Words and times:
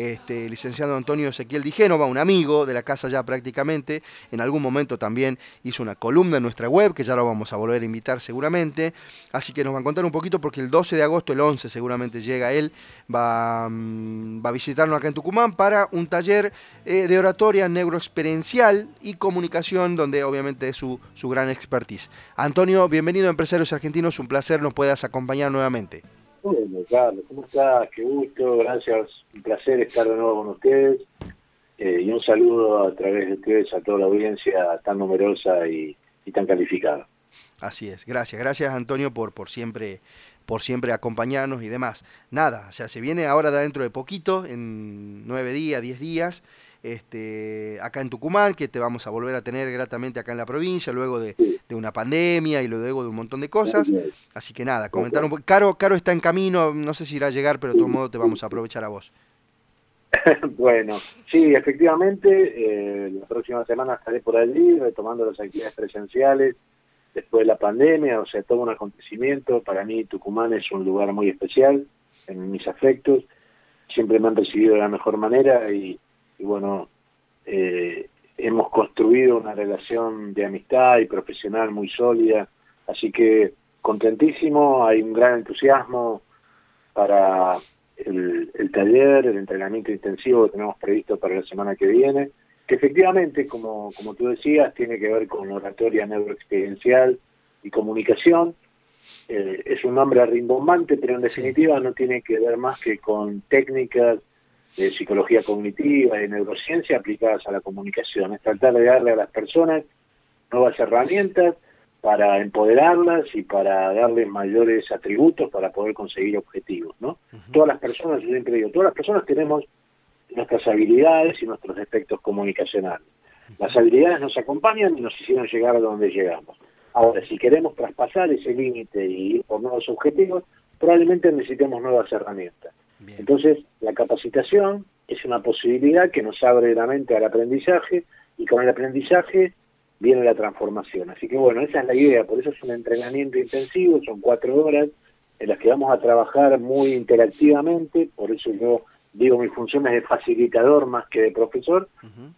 este, 0.00 0.48
licenciado 0.48 0.96
Antonio 0.96 1.28
Ezequiel 1.28 1.62
Di 1.62 1.70
Génova, 1.70 2.06
un 2.06 2.18
amigo 2.18 2.66
de 2.66 2.74
la 2.74 2.82
casa 2.82 3.08
ya 3.08 3.22
prácticamente. 3.22 4.02
En 4.32 4.40
algún 4.40 4.62
momento 4.62 4.98
también 4.98 5.38
hizo 5.62 5.82
una 5.82 5.94
columna 5.94 6.38
en 6.38 6.42
nuestra 6.42 6.68
web, 6.68 6.94
que 6.94 7.02
ya 7.02 7.16
lo 7.16 7.24
vamos 7.26 7.52
a 7.52 7.56
volver 7.56 7.82
a 7.82 7.84
invitar 7.84 8.20
seguramente. 8.20 8.94
Así 9.32 9.52
que 9.52 9.64
nos 9.64 9.74
va 9.74 9.80
a 9.80 9.82
contar 9.82 10.04
un 10.04 10.10
poquito 10.10 10.40
porque 10.40 10.60
el 10.60 10.70
12 10.70 10.96
de 10.96 11.02
agosto, 11.02 11.32
el 11.32 11.40
11 11.40 11.68
seguramente 11.68 12.20
llega 12.20 12.52
él, 12.52 12.72
va, 13.12 13.68
mm, 13.68 14.44
va 14.44 14.50
a 14.50 14.52
visitarnos 14.52 14.96
acá 14.96 15.08
en 15.08 15.14
Tucumán 15.14 15.54
para 15.54 15.88
un 15.92 16.06
taller 16.06 16.52
eh, 16.84 17.06
de 17.06 17.18
oratoria 17.18 17.68
neuroexperiencial 17.68 18.88
y 19.00 19.14
comunicación, 19.14 19.96
donde 19.96 20.24
obviamente 20.24 20.68
es 20.68 20.76
su, 20.76 21.00
su 21.14 21.28
gran 21.28 21.50
expertise. 21.50 22.10
Antonio, 22.36 22.88
bienvenido 22.88 23.26
a 23.26 23.30
Empresarios 23.30 23.72
Argentinos, 23.72 24.18
un 24.18 24.28
placer 24.28 24.62
nos 24.62 24.74
puedas 24.74 25.04
acompañar 25.04 25.52
nuevamente. 25.52 26.02
Bueno, 26.42 26.80
Carlos, 26.88 27.24
¿cómo 27.28 27.44
estás? 27.44 27.88
Qué 27.94 28.02
gusto, 28.02 28.58
gracias, 28.58 29.08
un 29.34 29.42
placer 29.42 29.80
estar 29.80 30.08
de 30.08 30.14
nuevo 30.14 30.36
con 30.36 30.48
ustedes. 30.48 31.02
Eh, 31.78 32.02
y 32.02 32.10
un 32.10 32.20
saludo 32.20 32.86
a 32.86 32.94
través 32.94 33.28
de 33.28 33.34
ustedes 33.34 33.72
a 33.72 33.80
toda 33.80 34.00
la 34.00 34.04
audiencia 34.06 34.78
tan 34.84 34.98
numerosa 34.98 35.66
y, 35.66 35.96
tan 36.32 36.46
calificada. 36.46 37.08
Así 37.60 37.88
es, 37.88 38.06
gracias, 38.06 38.40
gracias 38.40 38.72
Antonio 38.72 39.12
por, 39.12 39.32
por 39.32 39.48
siempre 39.48 40.00
por 40.46 40.62
siempre 40.62 40.92
acompañarnos 40.92 41.62
y 41.62 41.68
demás. 41.68 42.04
Nada, 42.30 42.66
o 42.68 42.72
sea, 42.72 42.88
se 42.88 43.00
viene 43.00 43.26
ahora 43.26 43.50
de 43.50 43.60
dentro 43.60 43.82
de 43.82 43.90
poquito, 43.90 44.44
en 44.46 45.26
nueve 45.26 45.52
días, 45.52 45.82
diez 45.82 45.98
días, 45.98 46.44
este, 46.82 47.78
acá 47.82 48.00
en 48.00 48.10
Tucumán, 48.10 48.54
que 48.54 48.68
te 48.68 48.78
vamos 48.78 49.06
a 49.06 49.10
volver 49.10 49.34
a 49.34 49.42
tener 49.42 49.70
gratamente 49.70 50.20
acá 50.20 50.32
en 50.32 50.38
la 50.38 50.46
provincia, 50.46 50.92
luego 50.92 51.20
de, 51.20 51.34
una 51.70 51.92
pandemia 51.92 52.62
y 52.62 52.68
luego 52.68 53.02
de 53.02 53.08
un 53.08 53.14
montón 53.14 53.40
de 53.40 53.48
cosas. 53.48 53.92
Así 54.34 54.52
que 54.52 54.64
nada, 54.64 54.88
comentar 54.90 55.22
un 55.22 55.30
poco. 55.30 55.42
Caro, 55.44 55.74
Caro 55.74 55.94
está 55.94 56.12
en 56.12 56.20
camino, 56.20 56.74
no 56.74 56.94
sé 56.94 57.04
si 57.04 57.16
irá 57.16 57.28
a 57.28 57.30
llegar, 57.30 57.60
pero 57.60 57.74
de 57.74 57.78
todo 57.78 57.88
modo 57.88 58.10
te 58.10 58.18
vamos 58.18 58.42
a 58.42 58.46
aprovechar 58.46 58.82
a 58.84 58.88
vos. 58.88 59.12
bueno, 60.56 60.98
sí, 61.30 61.54
efectivamente, 61.54 63.06
eh, 63.06 63.10
la 63.10 63.26
próxima 63.26 63.64
semana 63.64 63.94
estaré 63.94 64.20
por 64.20 64.36
allí 64.36 64.78
retomando 64.78 65.24
las 65.24 65.38
actividades 65.38 65.74
presenciales 65.74 66.56
después 67.14 67.42
de 67.42 67.46
la 67.46 67.56
pandemia, 67.56 68.20
o 68.20 68.26
sea, 68.26 68.42
todo 68.42 68.60
un 68.60 68.70
acontecimiento. 68.70 69.62
Para 69.62 69.84
mí 69.84 70.04
Tucumán 70.04 70.52
es 70.52 70.70
un 70.72 70.84
lugar 70.84 71.12
muy 71.12 71.28
especial 71.28 71.86
en 72.26 72.50
mis 72.50 72.66
afectos. 72.66 73.24
Siempre 73.92 74.18
me 74.18 74.28
han 74.28 74.36
recibido 74.36 74.74
de 74.74 74.80
la 74.80 74.88
mejor 74.88 75.16
manera 75.16 75.72
y 75.72 75.98
y 76.40 76.44
bueno, 76.44 76.88
eh, 77.44 78.08
hemos 78.38 78.70
construido 78.70 79.36
una 79.36 79.54
relación 79.54 80.32
de 80.32 80.46
amistad 80.46 80.98
y 80.98 81.04
profesional 81.04 81.70
muy 81.70 81.90
sólida, 81.90 82.48
así 82.86 83.12
que 83.12 83.52
contentísimo, 83.82 84.86
hay 84.86 85.02
un 85.02 85.12
gran 85.12 85.40
entusiasmo 85.40 86.22
para 86.94 87.58
el, 87.98 88.70
taller, 88.72 89.26
el 89.26 89.36
entrenamiento 89.36 89.92
intensivo 89.92 90.46
que 90.46 90.52
tenemos 90.52 90.78
previsto 90.78 91.18
para 91.18 91.36
la 91.36 91.42
semana 91.42 91.76
que 91.76 91.86
viene, 91.86 92.30
que 92.66 92.76
efectivamente, 92.76 93.46
como, 93.46 93.90
como 93.94 94.14
tú 94.14 94.28
decías, 94.28 94.72
tiene 94.74 94.98
que 94.98 95.12
ver 95.12 95.28
con 95.28 95.52
oratoria 95.52 96.06
neuroexperiencial 96.06 97.18
y 97.62 97.70
comunicación. 97.70 98.54
Eh, 99.28 99.62
es 99.66 99.84
un 99.84 99.94
nombre 99.94 100.24
rimbombante, 100.24 100.96
pero 100.96 101.16
en 101.16 101.22
definitiva 101.22 101.78
no 101.80 101.92
tiene 101.92 102.22
que 102.22 102.38
ver 102.38 102.56
más 102.56 102.80
que 102.80 102.98
con 102.98 103.42
técnicas 103.42 104.20
de 104.76 104.90
psicología 104.90 105.42
cognitiva 105.42 106.22
y 106.22 106.28
neurociencia 106.28 106.98
aplicadas 106.98 107.46
a 107.46 107.52
la 107.52 107.60
comunicación. 107.60 108.34
Es 108.34 108.40
tratar 108.42 108.74
de 108.74 108.84
darle 108.84 109.12
a 109.12 109.16
las 109.16 109.30
personas 109.30 109.84
nuevas 110.52 110.78
herramientas 110.78 111.56
para 112.00 112.40
empoderarlas 112.40 113.26
y 113.34 113.42
para 113.42 113.92
darles 113.92 114.26
mayores 114.26 114.90
atributos 114.90 115.50
para 115.50 115.70
poder 115.70 115.94
conseguir 115.94 116.38
objetivos, 116.38 116.96
¿no? 117.00 117.18
Todas 117.52 117.68
las 117.68 117.78
personas, 117.78 118.22
yo 118.22 118.28
siempre 118.28 118.54
digo, 118.54 118.70
todas 118.70 118.86
las 118.86 118.94
personas 118.94 119.26
tenemos 119.26 119.64
nuestras 120.34 120.66
habilidades 120.66 121.42
y 121.42 121.46
nuestros 121.46 121.76
aspectos 121.76 122.20
comunicacionales. 122.20 123.06
Las 123.58 123.76
habilidades 123.76 124.20
nos 124.20 124.36
acompañan 124.38 124.96
y 124.96 125.00
nos 125.00 125.12
hicieron 125.20 125.46
llegar 125.46 125.76
a 125.76 125.80
donde 125.80 126.08
llegamos. 126.08 126.56
Ahora, 126.92 127.20
si 127.26 127.36
queremos 127.36 127.74
traspasar 127.74 128.30
ese 128.30 128.52
límite 128.52 129.04
y 129.04 129.36
ir 129.36 129.44
por 129.44 129.60
nuevos 129.60 129.88
objetivos, 129.88 130.44
probablemente 130.78 131.30
necesitemos 131.30 131.82
nuevas 131.82 132.10
herramientas. 132.12 132.72
Entonces, 133.18 133.58
la 133.80 133.92
capacitación 133.92 134.84
es 135.08 135.24
una 135.24 135.42
posibilidad 135.42 136.10
que 136.10 136.22
nos 136.22 136.42
abre 136.42 136.74
la 136.74 136.86
mente 136.86 137.16
al 137.16 137.24
aprendizaje 137.24 138.04
y 138.36 138.46
con 138.46 138.62
el 138.62 138.68
aprendizaje 138.68 139.54
viene 139.98 140.24
la 140.24 140.34
transformación. 140.34 141.10
Así 141.10 141.28
que 141.28 141.36
bueno, 141.36 141.60
esa 141.60 141.80
es 141.80 141.86
la 141.86 141.94
idea, 141.94 142.24
por 142.24 142.40
eso 142.40 142.50
es 142.50 142.62
un 142.62 142.70
entrenamiento 142.70 143.38
intensivo, 143.38 144.00
son 144.04 144.20
cuatro 144.20 144.64
horas 144.64 144.88
en 145.38 145.48
las 145.48 145.58
que 145.58 145.68
vamos 145.68 145.92
a 145.92 146.00
trabajar 146.00 146.58
muy 146.58 146.92
interactivamente, 146.92 148.10
por 148.14 148.30
eso 148.30 148.50
yo 148.52 148.82
digo 149.12 149.38
mi 149.38 149.48
función 149.48 149.86
es 149.86 149.94
de 149.94 150.02
facilitador 150.02 150.86
más 150.86 151.08
que 151.08 151.22
de 151.22 151.30
profesor, 151.32 151.88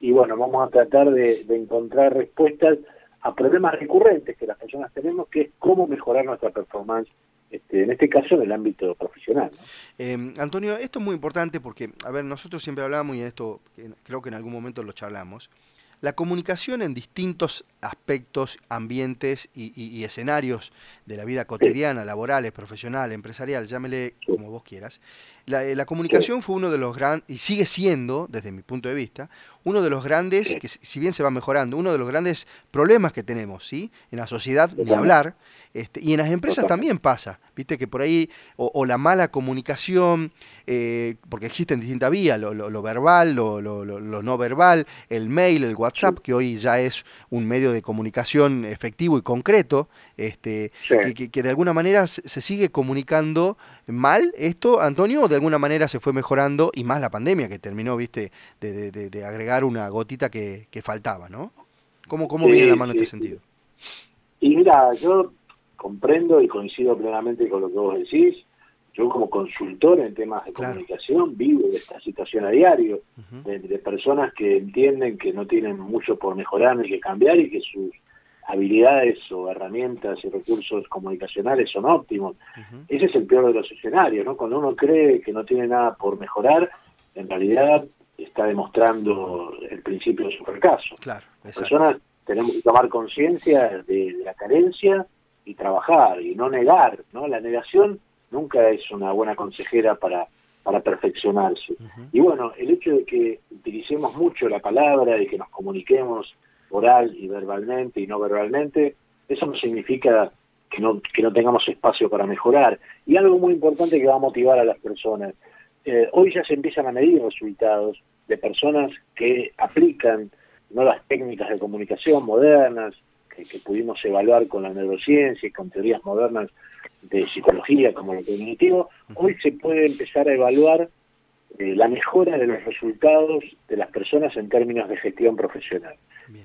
y 0.01 0.13
bueno, 0.13 0.37
vamos 0.37 0.67
a 0.67 0.71
tratar 0.71 1.11
de 1.11 1.45
encontrar 1.51 2.15
respuestas 2.15 2.79
a 3.21 3.35
problemas 3.35 3.79
recurrentes 3.79 4.37
que 4.37 4.47
las 4.47 4.59
personas 4.59 4.93
tenemos, 4.93 5.29
que 5.29 5.41
es 5.43 5.51
cómo 5.59 5.87
mejorar 5.87 6.25
nuestra 6.25 6.51
performance 6.51 7.09
este, 7.73 7.83
en 7.83 7.91
este 7.91 8.09
caso 8.09 8.35
en 8.35 8.43
el 8.43 8.53
ámbito 8.53 8.95
profesional. 8.95 9.51
Eh, 9.99 10.33
Antonio, 10.39 10.77
esto 10.77 10.99
es 10.99 11.05
muy 11.05 11.15
importante 11.15 11.61
porque, 11.61 11.91
a 12.05 12.11
ver, 12.11 12.25
nosotros 12.25 12.63
siempre 12.63 12.85
hablamos 12.85 13.17
y 13.17 13.21
en 13.21 13.27
esto 13.27 13.61
creo 14.03 14.21
que 14.21 14.29
en 14.29 14.35
algún 14.35 14.53
momento 14.53 14.83
lo 14.83 14.93
charlamos, 14.93 15.51
la 16.01 16.13
comunicación 16.13 16.83
en 16.83 16.95
distintos 16.95 17.65
aspectos, 17.83 18.59
ambientes 18.69 19.51
y, 19.55 20.05
escenarios 20.05 20.73
de 21.05 21.17
la 21.17 21.25
vida 21.25 21.45
cotidiana, 21.45 22.05
laborales, 22.05 22.53
profesional, 22.53 23.13
empresarial, 23.13 23.67
llámele 23.67 24.15
como 24.27 24.51
vos 24.51 24.63
quieras, 24.63 25.01
la, 25.47 25.65
eh, 25.65 25.87
comunicación 25.87 26.43
fue 26.43 26.57
uno 26.57 26.71
de 26.71 26.79
los 26.79 26.97
grandes, 26.97 27.29
y 27.29 27.39
sigue 27.39 27.67
siendo, 27.67 28.27
desde 28.31 28.53
mi 28.53 28.63
punto 28.63 28.89
de 28.89 28.95
vista, 28.95 29.29
uno 29.65 29.83
de 29.83 29.91
los 29.91 30.05
grandes, 30.05 30.57
que 30.61 30.69
si 30.69 31.01
bien 31.01 31.13
se 31.13 31.23
va 31.23 31.31
mejorando, 31.31 31.77
uno 31.77 31.93
de 31.93 31.99
los 31.99 32.09
grandes 32.09 32.47
problemas 32.71 33.13
que 33.13 33.23
tenemos, 33.23 33.67
¿sí? 33.67 33.91
En 34.11 34.19
la 34.19 34.27
sociedad, 34.27 34.71
ni 34.77 34.93
hablar, 34.93 35.37
este, 35.75 36.01
y 36.03 36.13
en 36.13 36.19
las 36.19 36.31
empresas 36.31 36.67
también 36.67 36.99
pasa, 36.99 37.41
viste 37.57 37.79
que 37.79 37.89
por 37.89 38.03
ahí, 38.03 38.31
o, 38.57 38.85
la 38.85 38.99
mala 38.99 39.29
comunicación, 39.29 40.33
eh, 40.67 41.17
porque 41.29 41.47
existen 41.47 41.81
distintas 41.81 42.11
vías, 42.11 42.39
lo, 42.39 42.83
verbal, 42.83 43.35
lo, 43.35 43.61
no 43.61 44.39
verbal, 44.39 44.87
el 45.09 45.29
mail, 45.29 45.65
el 45.65 45.77
WhatsApp, 45.77 46.19
que 46.19 46.35
hoy 46.35 46.57
ya 46.57 46.79
es 46.79 47.05
un 47.31 47.47
medio 47.47 47.72
de 47.73 47.83
comunicación 47.83 48.65
efectivo 48.65 49.19
y 49.19 49.23
concreto, 49.23 49.89
este, 50.17 50.73
que, 50.87 51.43
de 51.43 51.49
alguna 51.49 51.73
manera 51.73 52.07
se 52.07 52.41
sigue 52.41 52.71
comunicando 52.71 53.57
mal 53.87 54.33
esto, 54.37 54.81
Antonio, 54.81 55.23
o 55.23 55.29
de 55.29 55.37
alguna 55.37 55.59
manera 55.59 55.89
se 55.89 56.01
fue 56.01 56.13
mejorando, 56.13 56.71
y 56.75 56.85
más 56.85 57.01
la 57.01 57.11
pandemia 57.11 57.49
que 57.49 57.59
terminó, 57.59 57.97
viste, 57.97 58.33
de, 58.61 59.25
agregar 59.25 59.65
una 59.65 59.89
gotita 59.89 60.31
que, 60.31 60.67
faltaba, 60.83 61.29
¿no? 61.29 61.53
¿Cómo, 62.09 62.29
cómo 62.29 62.47
viene 62.47 62.67
la 62.67 62.77
mano 62.77 62.93
en 62.93 62.99
este 62.99 63.11
sentido? 63.11 63.39
Y 64.41 64.57
mira, 64.57 64.93
yo 64.95 65.33
comprendo 65.77 66.41
y 66.41 66.49
coincido 66.49 66.97
plenamente 66.97 67.49
con 67.49 67.61
lo 67.61 67.69
que 67.69 67.79
vos 67.79 67.99
decís. 67.99 68.37
Yo 68.95 69.09
como 69.09 69.31
consultor 69.31 70.01
en 70.01 70.15
temas 70.15 70.45
de 70.45 70.53
comunicación 70.53 71.37
vivo 71.37 71.69
de 71.69 71.79
esta 71.79 71.99
situación 72.01 72.45
a 72.45 72.51
diario, 72.51 73.01
de, 73.45 73.79
personas 73.79 74.35
que 74.35 74.59
entienden 74.59 75.17
que 75.17 75.33
no 75.33 75.47
tienen 75.47 75.79
mucho 75.81 76.17
por 76.17 76.37
mejorar 76.37 76.77
ni 76.77 76.89
que 76.89 77.01
cambiar 77.01 77.39
y 77.39 77.51
que 77.51 77.61
sus 77.61 77.91
habilidades 78.47 79.19
o 79.31 79.51
herramientas 79.51 80.19
y 80.25 80.29
recursos 80.29 80.87
comunicacionales 80.89 81.71
son 81.71 81.87
óptimos. 81.87 82.37
Ese 82.89 83.07
es 83.07 83.15
el 83.15 83.27
peor 83.27 83.47
de 83.47 83.55
los 83.55 83.73
escenarios, 83.73 84.27
¿no? 84.27 84.37
Cuando 84.37 84.59
uno 84.59 84.77
cree 84.77 85.21
que 85.21 85.33
no 85.33 85.45
tiene 85.45 85.69
nada 85.69 85.95
por 85.95 86.19
mejorar, 86.19 86.71
en 87.15 87.29
realidad 87.29 87.85
está 88.19 88.45
demostrando 88.45 89.55
el 89.71 89.83
principio 89.83 90.27
de 90.27 90.37
su 90.37 90.45
fracaso. 90.45 90.97
Claro, 91.01 91.25
Las 91.45 91.59
personas 91.59 91.97
tenemos 92.27 92.53
que 92.53 92.63
tomar 92.63 92.89
conciencia 92.89 93.83
de 93.87 94.17
la 94.25 94.35
carencia 94.35 95.07
y 95.45 95.55
trabajar 95.55 96.21
y 96.21 96.35
no 96.35 96.49
negar, 96.49 96.99
¿no? 97.13 97.27
La 97.27 97.41
negación 97.41 98.01
nunca 98.33 98.69
es 98.71 98.91
una 98.91 99.13
buena 99.13 99.37
consejera 99.37 99.95
para, 99.95 100.27
para 100.63 100.81
perfeccionarse. 100.81 101.75
Y 102.13 102.21
bueno, 102.21 102.53
el 102.57 102.71
hecho 102.71 102.97
de 102.97 103.05
que 103.05 103.41
utilicemos 103.51 104.17
mucho 104.17 104.49
la 104.49 104.59
palabra, 104.59 105.21
y 105.21 105.27
que 105.27 105.39
nos 105.39 105.49
comuniquemos 105.51 106.35
oral 106.71 107.15
y 107.17 107.29
verbalmente 107.29 108.01
y 108.01 108.07
no 108.07 108.19
verbalmente, 108.19 108.97
eso 109.29 109.47
no 109.47 109.55
significa 109.55 110.33
que 110.71 110.81
no, 110.81 111.01
que 111.01 111.23
no 111.23 111.33
tengamos 111.33 111.69
espacio 111.69 112.09
para 112.09 112.27
mejorar. 112.27 112.79
Y 113.07 113.17
algo 113.17 113.39
muy 113.39 113.53
importante 113.53 114.01
que 114.01 114.07
va 114.07 114.17
a 114.17 114.19
motivar 114.19 114.59
a 114.59 114.65
las 114.65 114.79
personas. 114.79 115.35
Eh, 115.85 116.09
hoy 116.13 116.33
ya 116.35 116.43
se 116.45 116.55
empiezan 116.55 116.87
a 116.87 116.93
medir 116.93 117.23
resultados 117.23 118.03
de 118.27 118.39
personas 118.39 118.91
que 119.15 119.53
aplican 119.59 120.31
nuevas 120.71 121.03
técnicas 121.07 121.51
de 121.51 121.59
comunicación 121.59 122.25
modernas, 122.25 122.95
que, 123.29 123.45
pudimos 123.59 124.03
evaluar 124.05 124.47
con 124.47 124.63
la 124.63 124.71
neurociencia 124.71 125.49
y 125.49 125.53
con 125.53 125.71
teorías 125.71 126.05
modernas 126.05 126.51
de 127.03 127.25
psicología 127.25 127.93
como 127.93 128.15
lo 128.15 128.25
cognitivo, 128.25 128.89
hoy 129.15 129.37
se 129.43 129.53
puede 129.53 129.87
empezar 129.87 130.29
a 130.29 130.35
evaluar 130.35 130.89
eh, 131.59 131.75
la 131.77 131.89
mejora 131.89 132.39
de 132.39 132.47
los 132.47 132.65
resultados 132.65 133.45
de 133.69 133.77
las 133.77 133.91
personas 133.91 134.37
en 134.37 134.49
términos 134.49 134.89
de 134.89 134.97
gestión 134.97 135.37
profesional. 135.37 135.95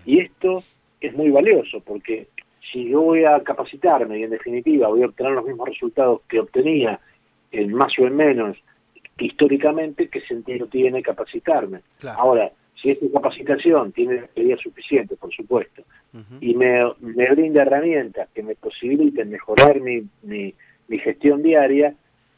Y 0.05 0.19
esto 0.19 0.63
es 0.99 1.13
muy 1.13 1.29
valioso 1.29 1.79
porque 1.81 2.27
si 2.71 2.89
yo 2.89 3.01
voy 3.01 3.23
a 3.23 3.39
capacitarme 3.41 4.19
y 4.19 4.23
en 4.23 4.31
definitiva 4.31 4.87
voy 4.89 5.03
a 5.03 5.07
obtener 5.07 5.33
los 5.33 5.45
mismos 5.45 5.69
resultados 5.69 6.21
que 6.27 6.39
obtenía 6.39 6.99
en 7.51 7.73
más 7.73 7.97
o 7.99 8.07
en 8.07 8.15
menos 8.15 8.57
históricamente 9.19 10.09
qué 10.09 10.21
sentido 10.21 10.67
tiene 10.67 11.01
capacitarme. 11.01 11.79
Ahora, 12.17 12.51
si 12.81 12.91
esta 12.91 13.05
capacitación 13.11 13.91
tiene 13.91 14.23
medidas 14.35 14.59
suficientes, 14.61 15.17
por 15.17 15.33
supuesto, 15.33 15.83
y 16.41 16.55
me, 16.55 16.81
me, 16.99 17.29
brinda 17.29 17.61
herramientas 17.61 18.29
que 18.33 18.43
me 18.43 18.55
posibiliten 18.55 19.29
mejorar 19.29 19.81
mi, 19.81 20.03
mi, 20.23 20.53
gestión 20.99 21.43
diaria, 21.43 21.93